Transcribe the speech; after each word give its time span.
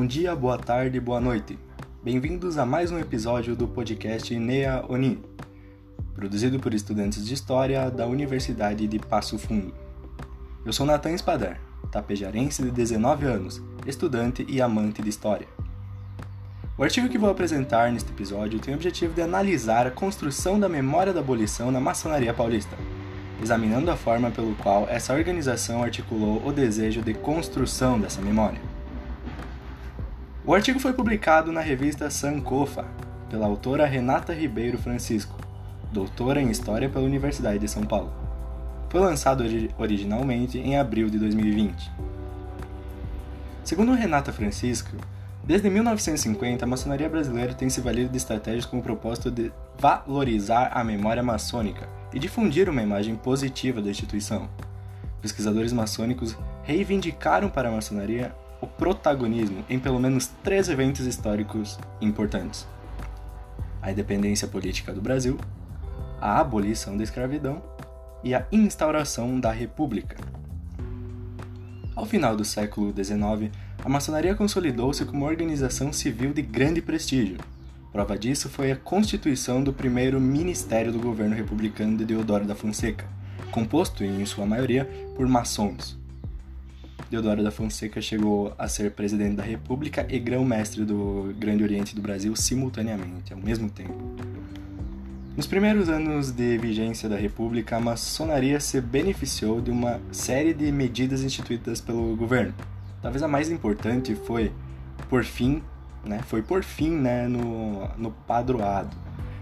Bom 0.00 0.06
dia, 0.06 0.34
boa 0.34 0.56
tarde, 0.56 0.98
boa 0.98 1.20
noite. 1.20 1.58
Bem-vindos 2.02 2.56
a 2.56 2.64
mais 2.64 2.90
um 2.90 2.98
episódio 2.98 3.54
do 3.54 3.68
podcast 3.68 4.34
Nea 4.34 4.82
Oni, 4.88 5.22
produzido 6.14 6.58
por 6.58 6.72
estudantes 6.72 7.22
de 7.26 7.34
História 7.34 7.90
da 7.90 8.06
Universidade 8.06 8.88
de 8.88 8.98
Passo 8.98 9.38
Fundo. 9.38 9.74
Eu 10.64 10.72
sou 10.72 10.86
Natan 10.86 11.10
Espadar, 11.10 11.60
tapejarense 11.92 12.62
de 12.62 12.70
19 12.70 13.26
anos, 13.26 13.62
estudante 13.86 14.42
e 14.48 14.62
amante 14.62 15.02
de 15.02 15.10
História. 15.10 15.46
O 16.78 16.82
artigo 16.82 17.10
que 17.10 17.18
vou 17.18 17.28
apresentar 17.28 17.92
neste 17.92 18.10
episódio 18.10 18.58
tem 18.58 18.72
o 18.72 18.78
objetivo 18.78 19.12
de 19.12 19.20
analisar 19.20 19.86
a 19.86 19.90
construção 19.90 20.58
da 20.58 20.66
memória 20.66 21.12
da 21.12 21.20
abolição 21.20 21.70
na 21.70 21.78
maçonaria 21.78 22.32
paulista, 22.32 22.74
examinando 23.42 23.90
a 23.90 23.96
forma 23.96 24.30
pelo 24.30 24.54
qual 24.54 24.88
essa 24.88 25.12
organização 25.12 25.82
articulou 25.82 26.42
o 26.42 26.50
desejo 26.50 27.02
de 27.02 27.12
construção 27.12 28.00
dessa 28.00 28.22
memória. 28.22 28.69
O 30.50 30.54
artigo 30.56 30.80
foi 30.80 30.92
publicado 30.92 31.52
na 31.52 31.60
revista 31.60 32.10
Sankofa, 32.10 32.84
pela 33.30 33.46
autora 33.46 33.86
Renata 33.86 34.34
Ribeiro 34.34 34.76
Francisco, 34.78 35.38
doutora 35.92 36.42
em 36.42 36.50
História 36.50 36.88
pela 36.88 37.04
Universidade 37.04 37.60
de 37.60 37.68
São 37.68 37.84
Paulo. 37.84 38.12
Foi 38.88 39.00
lançado 39.00 39.44
originalmente 39.78 40.58
em 40.58 40.76
abril 40.76 41.08
de 41.08 41.20
2020. 41.20 41.88
Segundo 43.62 43.94
Renata 43.94 44.32
Francisco, 44.32 44.96
desde 45.44 45.70
1950 45.70 46.64
a 46.64 46.68
maçonaria 46.68 47.08
brasileira 47.08 47.54
tem 47.54 47.70
se 47.70 47.80
valido 47.80 48.10
de 48.10 48.16
estratégias 48.16 48.66
com 48.66 48.80
o 48.80 48.82
propósito 48.82 49.30
de 49.30 49.52
valorizar 49.78 50.72
a 50.74 50.82
memória 50.82 51.22
maçônica 51.22 51.88
e 52.12 52.18
difundir 52.18 52.68
uma 52.68 52.82
imagem 52.82 53.14
positiva 53.14 53.80
da 53.80 53.90
instituição. 53.90 54.48
Pesquisadores 55.22 55.72
maçônicos 55.72 56.36
reivindicaram 56.64 57.48
para 57.48 57.68
a 57.68 57.72
maçonaria 57.72 58.34
o 58.60 58.66
protagonismo 58.66 59.64
em 59.68 59.78
pelo 59.78 59.98
menos 59.98 60.26
três 60.42 60.68
eventos 60.68 61.06
históricos 61.06 61.78
importantes: 62.00 62.66
a 63.80 63.90
independência 63.90 64.46
política 64.46 64.92
do 64.92 65.00
Brasil, 65.00 65.38
a 66.20 66.40
abolição 66.40 66.96
da 66.96 67.02
escravidão 67.02 67.62
e 68.22 68.34
a 68.34 68.46
instauração 68.52 69.40
da 69.40 69.50
República. 69.50 70.16
Ao 71.94 72.06
final 72.06 72.36
do 72.36 72.44
século 72.44 72.92
XIX, 72.92 73.50
a 73.84 73.88
maçonaria 73.88 74.34
consolidou-se 74.34 75.04
como 75.04 75.18
uma 75.18 75.26
organização 75.26 75.92
civil 75.92 76.32
de 76.32 76.42
grande 76.42 76.80
prestígio. 76.80 77.38
Prova 77.92 78.16
disso 78.16 78.48
foi 78.48 78.70
a 78.70 78.76
constituição 78.76 79.62
do 79.62 79.72
primeiro 79.72 80.20
Ministério 80.20 80.92
do 80.92 80.98
Governo 80.98 81.34
Republicano 81.34 81.96
de 81.98 82.04
Deodoro 82.04 82.46
da 82.46 82.54
Fonseca, 82.54 83.04
composto, 83.50 84.04
em 84.04 84.24
sua 84.24 84.46
maioria, 84.46 84.84
por 85.16 85.26
maçons. 85.26 85.99
Deodoro 87.10 87.42
da 87.42 87.50
Fonseca 87.50 88.00
chegou 88.00 88.54
a 88.56 88.68
ser 88.68 88.92
presidente 88.92 89.34
da 89.34 89.42
República 89.42 90.06
e 90.08 90.16
grão-mestre 90.20 90.84
do 90.84 91.34
Grande 91.36 91.64
Oriente 91.64 91.92
do 91.92 92.00
Brasil 92.00 92.36
simultaneamente, 92.36 93.32
ao 93.32 93.40
mesmo 93.40 93.68
tempo. 93.68 93.98
Nos 95.36 95.44
primeiros 95.44 95.88
anos 95.88 96.30
de 96.30 96.56
vigência 96.58 97.08
da 97.08 97.16
República, 97.16 97.76
a 97.76 97.80
maçonaria 97.80 98.60
se 98.60 98.80
beneficiou 98.80 99.60
de 99.60 99.72
uma 99.72 100.00
série 100.12 100.54
de 100.54 100.70
medidas 100.70 101.24
instituídas 101.24 101.80
pelo 101.80 102.14
governo. 102.14 102.54
Talvez 103.02 103.24
a 103.24 103.28
mais 103.28 103.50
importante 103.50 104.14
foi, 104.14 104.52
por 105.08 105.24
fim, 105.24 105.64
né, 106.04 106.20
foi 106.28 106.42
por 106.42 106.62
fim 106.62 106.90
né, 106.90 107.26
no, 107.26 107.88
no 107.98 108.12
padroado. 108.12 108.96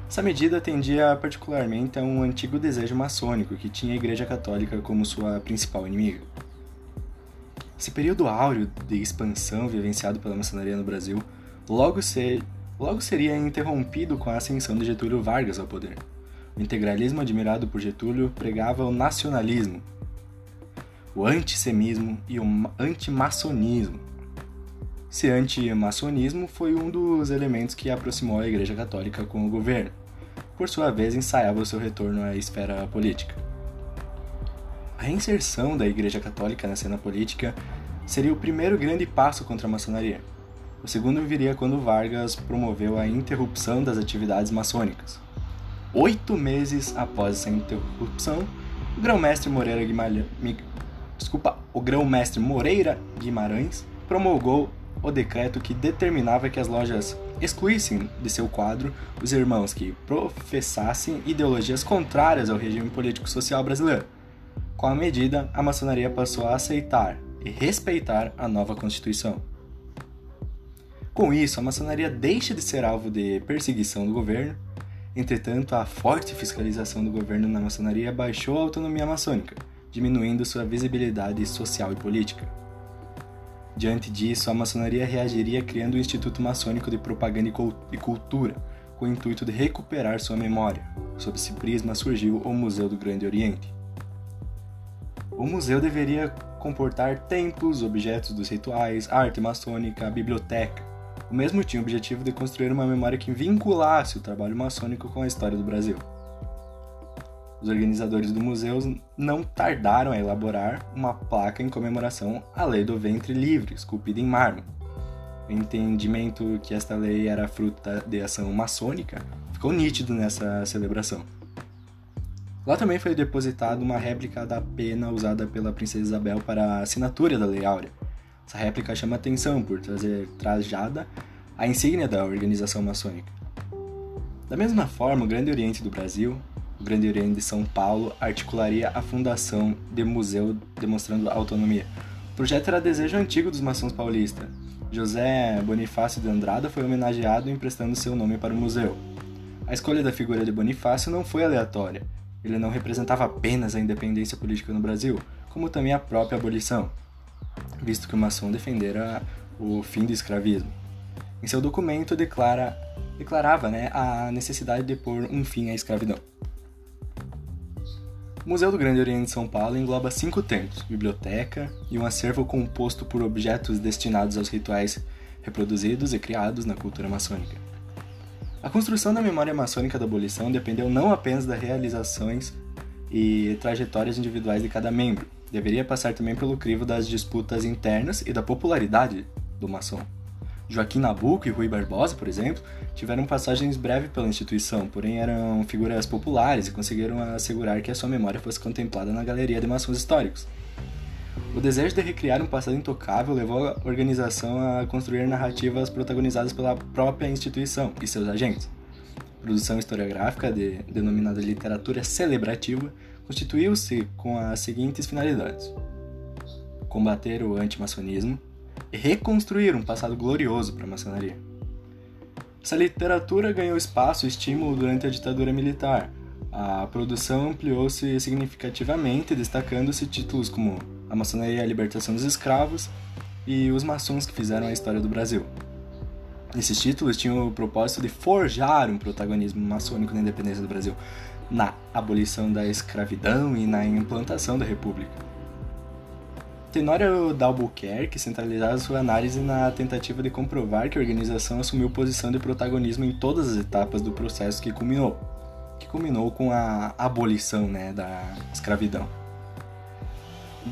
Essa 0.09 0.23
medida 0.23 0.57
atendia 0.57 1.15
particularmente 1.21 1.99
a 1.99 2.03
um 2.03 2.23
antigo 2.23 2.59
desejo 2.59 2.95
maçônico 2.95 3.57
que 3.57 3.69
tinha 3.69 3.93
a 3.93 3.97
Igreja 3.97 4.25
Católica 4.25 4.79
como 4.79 5.05
sua 5.05 5.39
principal 5.41 5.87
inimiga. 5.87 6.21
Esse 7.79 7.93
período 7.93 8.27
áureo 8.27 8.69
de 8.89 9.01
expansão 9.01 9.69
vivenciado 9.69 10.19
pela 10.19 10.35
maçonaria 10.35 10.77
no 10.77 10.83
Brasil 10.83 11.23
logo, 11.69 12.03
ser, 12.03 12.43
logo 12.79 13.01
seria 13.01 13.37
interrompido 13.37 14.19
com 14.19 14.29
a 14.31 14.37
ascensão 14.37 14.77
de 14.77 14.85
Getúlio 14.85 15.23
Vargas 15.23 15.61
ao 15.61 15.67
poder. 15.67 15.97
O 16.57 16.61
integralismo 16.61 17.21
admirado 17.21 17.69
por 17.69 17.81
Getúlio 17.81 18.33
pregava 18.35 18.85
o 18.85 18.91
nacionalismo, 18.91 19.81
o 21.15 21.25
antissemismo 21.25 22.19
e 22.29 22.41
o 22.41 22.45
antimaçonismo. 22.77 24.01
Esse 25.11 25.31
antimaçonismo 25.31 26.49
foi 26.49 26.75
um 26.75 26.91
dos 26.91 27.31
elementos 27.31 27.77
que 27.77 27.91
aproximou 27.91 28.41
a 28.41 28.49
Igreja 28.49 28.75
Católica 28.75 29.25
com 29.25 29.47
o 29.47 29.51
governo. 29.51 29.93
Por 30.57 30.69
sua 30.69 30.91
vez, 30.91 31.15
ensaiava 31.15 31.61
o 31.61 31.67
seu 31.67 31.79
retorno 31.79 32.25
à 32.25 32.35
esfera 32.35 32.89
política. 32.89 33.35
A 34.99 35.05
reinserção 35.05 35.77
da 35.77 35.87
Igreja 35.87 36.19
Católica 36.19 36.67
na 36.67 36.75
cena 36.75 36.99
política 36.99 37.55
seria 38.09 38.33
o 38.33 38.37
primeiro 38.37 38.79
grande 38.79 39.05
passo 39.05 39.45
contra 39.45 39.69
a 39.69 39.71
maçonaria. 39.71 40.21
O 40.83 40.89
segundo 40.89 41.21
viria 41.23 41.55
quando 41.55 41.79
Vargas 41.79 42.35
promoveu 42.35 42.99
a 42.99 43.07
interrupção 43.07 43.85
das 43.85 43.99
atividades 43.99 44.51
maçônicas. 44.51 45.21
Oito 45.93 46.35
meses 46.35 46.97
após 46.97 47.37
essa 47.37 47.51
interrupção, 47.51 48.49
o 48.97 49.01
grão-mestre 49.01 49.51
Moreira 49.51 49.85
Guimarães, 49.85 50.25
desculpa, 51.19 51.59
o 51.73 51.83
grão-mestre 51.83 52.41
Moreira 52.41 52.99
Guimarães 53.19 53.85
promulgou 54.09 54.71
o 55.03 55.11
decreto 55.11 55.61
que 55.61 55.75
determinava 55.75 56.49
que 56.49 56.59
as 56.59 56.67
lojas 56.67 57.15
excluíssem 57.43 58.09
de 58.23 58.31
seu 58.31 58.49
quadro 58.49 58.93
os 59.23 59.33
irmãos 59.33 59.75
que 59.75 59.93
professassem 60.07 61.23
ideologias 61.27 61.85
contrárias 61.85 62.49
ao 62.49 62.57
regime 62.57 62.89
político-social 62.89 63.63
brasileiro 63.63 64.07
com 64.79 64.87
a 64.87 64.95
medida, 64.95 65.51
a 65.53 65.61
maçonaria 65.61 66.09
passou 66.09 66.47
a 66.47 66.55
aceitar 66.55 67.17
e 67.45 67.51
respeitar 67.51 68.33
a 68.37 68.49
nova 68.49 68.75
Constituição. 68.75 69.41
Com 71.13 71.33
isso, 71.33 71.59
a 71.59 71.63
maçonaria 71.63 72.09
deixa 72.09 72.55
de 72.55 72.63
ser 72.63 72.85
alvo 72.85 73.11
de 73.11 73.41
perseguição 73.41 74.07
do 74.07 74.13
governo. 74.13 74.55
Entretanto, 75.17 75.75
a 75.75 75.85
forte 75.85 76.35
fiscalização 76.35 77.05
do 77.05 77.11
governo 77.11 77.49
na 77.49 77.61
maçonaria 77.61 78.13
baixou 78.13 78.57
a 78.57 78.63
autonomia 78.63 79.05
maçônica, 79.05 79.57
diminuindo 79.91 80.45
sua 80.45 80.65
visibilidade 80.65 81.45
social 81.45 81.93
e 81.93 81.97
política. 81.97 82.49
Diante 83.77 84.11
disso, 84.11 84.51
a 84.51 84.55
maçonaria 84.55 85.05
reagiria 85.05 85.63
criando 85.63 85.95
o 85.95 85.99
Instituto 85.99 86.41
Maçônico 86.41 86.91
de 86.91 86.99
Propaganda 86.99 87.49
e 87.93 87.97
Cultura, 87.97 88.55
com 88.97 89.05
o 89.05 89.09
intuito 89.09 89.45
de 89.45 89.53
recuperar 89.53 90.21
sua 90.21 90.37
memória. 90.37 90.85
Sob 91.17 91.37
esse 91.37 91.53
prisma 91.53 91.95
surgiu 91.95 92.39
o 92.45 92.53
Museu 92.53 92.89
do 92.89 92.97
Grande 92.97 93.27
Oriente. 93.27 93.73
O 95.31 95.47
museu 95.47 95.81
deveria 95.81 96.35
comportar 96.59 97.19
templos, 97.21 97.83
objetos 97.83 98.33
dos 98.33 98.49
rituais, 98.49 99.11
arte 99.11 99.41
maçônica, 99.41 100.11
biblioteca. 100.11 100.83
O 101.31 101.35
mesmo 101.35 101.63
tinha 101.63 101.81
o 101.81 101.83
objetivo 101.83 102.25
de 102.25 102.33
construir 102.33 102.73
uma 102.73 102.87
memória 102.87 103.19
que 103.19 103.33
vinculasse 103.33 104.19
o 104.19 104.21
trabalho 104.21 104.57
maçônico 104.57 105.09
com 105.09 105.23
a 105.23 105.27
história 105.27 105.57
do 105.57 105.65
Brasil. 105.65 105.97
Os 107.61 107.69
organizadores 107.69 108.31
do 108.31 108.43
museu 108.43 108.79
não 109.17 109.43
tardaram 109.43 110.13
a 110.13 110.19
elaborar 110.19 110.87
uma 110.95 111.13
placa 111.13 111.63
em 111.63 111.69
comemoração 111.69 112.43
à 112.55 112.65
Lei 112.65 112.85
do 112.85 112.97
Ventre 112.97 113.33
Livre, 113.33 113.75
esculpida 113.75 114.21
em 114.21 114.27
mármore. 114.27 114.65
O 115.49 115.53
entendimento 115.53 116.61
que 116.63 116.73
esta 116.73 116.95
lei 116.95 117.27
era 117.27 117.49
fruto 117.49 117.83
de 118.07 118.21
ação 118.21 118.53
maçônica 118.53 119.21
ficou 119.53 119.73
nítido 119.73 120.15
nessa 120.15 120.65
celebração. 120.67 121.23
Lá 122.69 122.77
também 122.77 122.99
foi 122.99 123.15
depositada 123.15 123.83
uma 123.83 123.97
réplica 123.97 124.45
da 124.45 124.61
pena 124.61 125.09
usada 125.09 125.47
pela 125.47 125.73
princesa 125.73 126.05
Isabel 126.05 126.39
para 126.39 126.63
a 126.63 126.81
assinatura 126.81 127.39
da 127.39 127.47
Lei 127.47 127.65
Áurea. 127.65 127.91
Essa 128.47 128.59
réplica 128.59 128.95
chama 128.95 129.17
atenção 129.17 129.63
por 129.63 129.81
trazer 129.81 130.29
trajada 130.39 131.07
a 131.57 131.67
insígnia 131.67 132.07
da 132.07 132.23
organização 132.23 132.83
maçônica. 132.83 133.33
Da 134.51 134.55
mesma 134.55 134.87
forma, 134.87 135.25
o 135.25 135.27
Grande 135.27 135.51
Oriente 135.51 135.83
do 135.83 135.89
Brasil, 135.89 136.37
o 136.79 136.85
Grande 136.85 137.09
Oriente 137.09 137.37
de 137.37 137.41
São 137.41 137.65
Paulo, 137.65 138.15
articularia 138.21 138.91
a 138.95 139.01
fundação 139.01 139.75
de 139.91 140.05
museu 140.05 140.55
demonstrando 140.79 141.31
autonomia. 141.31 141.87
O 142.33 142.37
projeto 142.37 142.69
era 142.69 142.83
desejo 142.83 143.17
antigo 143.17 143.51
dos 143.51 143.63
maçons 143.63 143.93
paulistas. 143.93 144.47
José 144.93 145.59
Bonifácio 145.63 146.21
de 146.21 146.29
Andrada 146.29 146.69
foi 146.69 146.85
homenageado 146.85 147.49
emprestando 147.49 147.97
seu 147.97 148.15
nome 148.15 148.37
para 148.37 148.53
o 148.53 148.57
museu. 148.59 148.95
A 149.67 149.73
escolha 149.73 150.03
da 150.03 150.13
figura 150.13 150.45
de 150.45 150.53
Bonifácio 150.53 151.11
não 151.11 151.25
foi 151.25 151.45
aleatória 151.45 152.18
ele 152.45 152.59
não 152.59 152.71
representava 152.71 153.25
apenas 153.25 153.75
a 153.75 153.81
independência 153.81 154.37
política 154.37 154.73
no 154.73 154.81
Brasil, 154.81 155.19
como 155.51 155.69
também 155.69 155.93
a 155.93 155.99
própria 155.99 156.39
abolição, 156.39 156.91
visto 157.83 158.09
que 158.09 158.15
o 158.15 158.19
maçom 158.19 158.51
defendera 158.51 159.23
o 159.59 159.83
fim 159.83 160.05
do 160.05 160.13
escravismo. 160.13 160.71
Em 161.43 161.47
seu 161.47 161.61
documento 161.61 162.17
declara, 162.17 162.77
declarava 163.17 163.69
né, 163.69 163.91
a 163.93 164.31
necessidade 164.33 164.87
de 164.87 164.97
pôr 164.97 165.29
um 165.31 165.45
fim 165.45 165.71
à 165.71 165.75
escravidão. 165.75 166.19
O 168.45 168.49
Museu 168.49 168.73
do 168.73 168.79
Grande 168.79 169.01
Oriente 169.01 169.27
de 169.27 169.31
São 169.31 169.47
Paulo 169.47 169.77
engloba 169.77 170.11
cinco 170.11 170.43
templos, 170.43 170.83
biblioteca 170.83 171.71
e 171.91 171.99
um 171.99 172.07
acervo 172.07 172.45
composto 172.45 173.05
por 173.05 173.23
objetos 173.23 173.79
destinados 173.79 174.39
aos 174.39 174.49
rituais 174.49 174.99
reproduzidos 175.43 176.15
e 176.15 176.19
criados 176.19 176.65
na 176.65 176.75
cultura 176.75 177.09
maçônica. 177.09 177.68
A 178.69 178.71
construção 178.71 179.15
da 179.15 179.23
memória 179.23 179.55
maçônica 179.55 179.99
da 179.99 180.05
abolição 180.05 180.53
dependeu 180.53 180.91
não 180.91 181.11
apenas 181.11 181.47
das 181.47 181.59
realizações 181.59 182.53
e 183.11 183.57
trajetórias 183.63 184.19
individuais 184.19 184.63
de 184.63 184.69
cada 184.69 184.91
membro, 184.91 185.27
deveria 185.51 185.83
passar 185.83 186.13
também 186.13 186.37
pelo 186.37 186.55
crivo 186.55 186.85
das 186.85 187.09
disputas 187.09 187.65
internas 187.65 188.21
e 188.27 188.31
da 188.31 188.43
popularidade 188.43 189.25
do 189.59 189.67
maçom. 189.67 190.03
Joaquim 190.69 190.99
Nabuco 190.99 191.49
e 191.49 191.51
Rui 191.51 191.67
Barbosa, 191.67 192.15
por 192.15 192.29
exemplo, 192.29 192.63
tiveram 192.95 193.25
passagens 193.25 193.75
breves 193.75 194.11
pela 194.11 194.29
instituição, 194.29 194.87
porém 194.87 195.19
eram 195.19 195.65
figuras 195.67 196.05
populares 196.05 196.67
e 196.67 196.71
conseguiram 196.71 197.21
assegurar 197.21 197.81
que 197.81 197.91
a 197.91 197.95
sua 197.95 198.11
memória 198.11 198.39
fosse 198.39 198.61
contemplada 198.61 199.11
na 199.15 199.25
galeria 199.25 199.63
de 199.63 199.67
maçons 199.67 199.97
históricos. 199.97 200.47
O 201.59 201.61
desejo 201.61 201.93
de 201.93 202.01
recriar 202.01 202.41
um 202.41 202.47
passado 202.47 202.77
intocável 202.77 203.35
levou 203.35 203.67
a 203.67 203.77
organização 203.85 204.61
a 204.61 204.87
construir 204.87 205.27
narrativas 205.27 205.91
protagonizadas 205.91 206.53
pela 206.53 206.77
própria 206.77 207.27
instituição 207.27 207.93
e 208.01 208.07
seus 208.07 208.29
agentes. 208.29 208.71
A 209.19 209.43
produção 209.43 209.77
historiográfica, 209.77 210.53
de, 210.53 210.85
denominada 210.85 211.41
literatura 211.41 212.05
celebrativa, 212.05 212.95
constituiu-se 213.27 214.07
com 214.17 214.39
as 214.39 214.61
seguintes 214.61 215.07
finalidades: 215.07 215.75
combater 216.89 217.43
o 217.43 217.57
antimaçonismo, 217.57 218.39
e 218.93 218.97
reconstruir 218.97 219.75
um 219.75 219.83
passado 219.83 220.15
glorioso 220.15 220.75
para 220.75 220.85
a 220.85 220.89
maçonaria. 220.89 221.37
Essa 222.63 222.77
literatura 222.77 223.51
ganhou 223.51 223.77
espaço 223.77 224.27
e 224.27 224.29
estímulo 224.29 224.77
durante 224.77 225.09
a 225.09 225.11
ditadura 225.11 225.53
militar. 225.53 226.09
A 226.53 226.87
produção 226.87 227.51
ampliou-se 227.51 228.21
significativamente, 228.21 229.35
destacando-se 229.35 230.07
títulos 230.07 230.49
como 230.49 230.79
A 231.11 231.17
Maçonaria 231.17 231.57
e 231.57 231.61
a 231.61 231.67
Libertação 231.67 232.15
dos 232.15 232.25
Escravos 232.25 232.89
e 233.47 233.71
Os 233.71 233.83
Maçons 233.83 234.27
que 234.27 234.33
Fizeram 234.33 234.67
a 234.67 234.73
História 234.73 235.01
do 235.01 235.09
Brasil. 235.09 235.45
Esses 236.57 236.81
títulos 236.81 237.17
tinham 237.17 237.47
o 237.47 237.53
propósito 237.53 238.01
de 238.01 238.09
forjar 238.09 238.91
um 238.91 238.99
protagonismo 238.99 239.61
maçônico 239.61 240.15
na 240.15 240.21
independência 240.21 240.63
do 240.63 240.69
Brasil, 240.69 240.95
na 241.51 241.75
abolição 241.93 242.53
da 242.53 242.67
escravidão 242.67 243.57
e 243.57 243.67
na 243.67 243.85
implantação 243.85 244.59
da 244.59 244.65
República. 244.65 245.11
Tenório 246.73 247.33
d'Albuquerque 247.33 248.19
centralizava 248.19 248.77
sua 248.79 248.99
análise 248.99 249.41
na 249.41 249.71
tentativa 249.71 250.23
de 250.23 250.29
comprovar 250.29 250.91
que 250.91 250.99
a 250.99 251.01
organização 251.01 251.61
assumiu 251.61 251.89
posição 251.89 252.31
de 252.31 252.39
protagonismo 252.39 253.05
em 253.05 253.13
todas 253.13 253.53
as 253.53 253.57
etapas 253.57 254.03
do 254.03 254.13
processo 254.13 254.63
que 254.63 254.71
culminou, 254.71 255.19
que 255.81 255.87
culminou 255.87 256.31
com 256.31 256.53
a 256.53 256.95
abolição 256.99 257.67
né, 257.67 257.93
da 257.93 258.23
escravidão. 258.53 259.09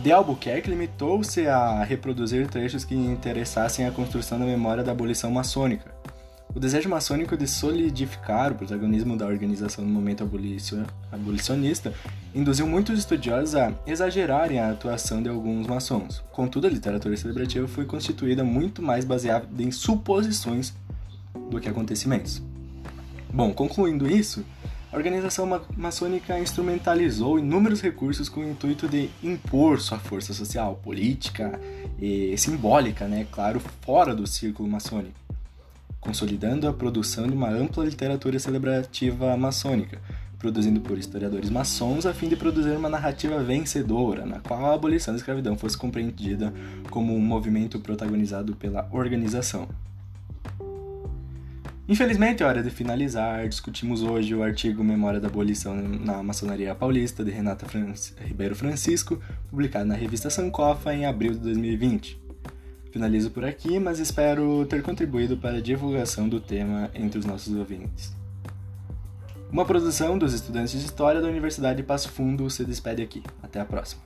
De 0.02 0.12
Albuquerque 0.12 0.70
limitou-se 0.70 1.46
a 1.46 1.82
reproduzir 1.82 2.46
trechos 2.48 2.84
que 2.84 2.94
interessassem 2.94 3.86
a 3.86 3.90
construção 3.90 4.38
da 4.38 4.44
memória 4.44 4.84
da 4.84 4.92
abolição 4.92 5.30
maçônica, 5.30 5.90
o 6.56 6.58
desejo 6.58 6.88
maçônico 6.88 7.36
de 7.36 7.46
solidificar 7.46 8.50
o 8.50 8.54
protagonismo 8.54 9.14
da 9.14 9.26
organização 9.26 9.84
no 9.84 9.90
momento 9.90 10.26
abolicionista 11.12 11.92
induziu 12.34 12.66
muitos 12.66 12.98
estudiosos 12.98 13.54
a 13.54 13.74
exagerarem 13.86 14.58
a 14.58 14.70
atuação 14.70 15.22
de 15.22 15.28
alguns 15.28 15.66
maçons. 15.66 16.24
Contudo, 16.32 16.66
a 16.66 16.70
literatura 16.70 17.14
celebrativa 17.14 17.68
foi 17.68 17.84
constituída 17.84 18.42
muito 18.42 18.80
mais 18.80 19.04
baseada 19.04 19.46
em 19.58 19.70
suposições 19.70 20.72
do 21.50 21.60
que 21.60 21.68
acontecimentos. 21.68 22.42
Bom, 23.30 23.52
concluindo 23.52 24.10
isso, 24.10 24.42
a 24.96 24.98
organização 24.98 25.46
maçônica 25.76 26.40
instrumentalizou 26.40 27.38
inúmeros 27.38 27.82
recursos 27.82 28.30
com 28.30 28.40
o 28.40 28.50
intuito 28.50 28.88
de 28.88 29.10
impor 29.22 29.78
sua 29.78 29.98
força 29.98 30.32
social, 30.32 30.80
política 30.82 31.60
e 32.00 32.34
simbólica, 32.38 33.06
né, 33.06 33.26
claro, 33.30 33.60
fora 33.82 34.14
do 34.14 34.26
círculo 34.26 34.66
maçônico 34.66 35.14
consolidando 36.00 36.68
a 36.68 36.72
produção 36.72 37.26
de 37.26 37.34
uma 37.34 37.50
ampla 37.50 37.84
literatura 37.84 38.38
celebrativa 38.38 39.36
maçônica, 39.36 40.00
produzindo 40.38 40.80
por 40.80 40.96
historiadores 40.96 41.50
maçons 41.50 42.06
a 42.06 42.14
fim 42.14 42.28
de 42.28 42.36
produzir 42.36 42.76
uma 42.76 42.88
narrativa 42.88 43.42
vencedora, 43.42 44.24
na 44.24 44.38
qual 44.38 44.66
a 44.66 44.74
abolição 44.74 45.12
da 45.12 45.18
escravidão 45.18 45.58
fosse 45.58 45.76
compreendida 45.76 46.54
como 46.90 47.12
um 47.12 47.20
movimento 47.20 47.80
protagonizado 47.80 48.54
pela 48.54 48.88
organização. 48.92 49.68
Infelizmente, 51.88 52.42
é 52.42 52.46
hora 52.46 52.64
de 52.64 52.70
finalizar. 52.70 53.48
Discutimos 53.48 54.02
hoje 54.02 54.34
o 54.34 54.42
artigo 54.42 54.82
Memória 54.82 55.20
da 55.20 55.28
Abolição 55.28 55.76
na 55.76 56.20
Maçonaria 56.20 56.74
Paulista, 56.74 57.24
de 57.24 57.30
Renata 57.30 57.64
Ribeiro 58.20 58.56
Francisco, 58.56 59.20
publicado 59.48 59.84
na 59.84 59.94
revista 59.94 60.28
Sankofa 60.28 60.92
em 60.92 61.06
abril 61.06 61.32
de 61.32 61.38
2020. 61.38 62.20
Finalizo 62.90 63.30
por 63.30 63.44
aqui, 63.44 63.78
mas 63.78 64.00
espero 64.00 64.66
ter 64.66 64.82
contribuído 64.82 65.36
para 65.36 65.58
a 65.58 65.60
divulgação 65.60 66.28
do 66.28 66.40
tema 66.40 66.90
entre 66.92 67.20
os 67.20 67.24
nossos 67.24 67.54
ouvintes. 67.54 68.12
Uma 69.52 69.64
produção 69.64 70.18
dos 70.18 70.32
estudantes 70.34 70.72
de 70.72 70.78
História 70.78 71.20
da 71.20 71.28
Universidade 71.28 71.76
de 71.76 71.82
Passo 71.84 72.08
Fundo 72.08 72.50
se 72.50 72.64
despede 72.64 73.00
aqui. 73.00 73.22
Até 73.40 73.60
a 73.60 73.64
próxima. 73.64 74.02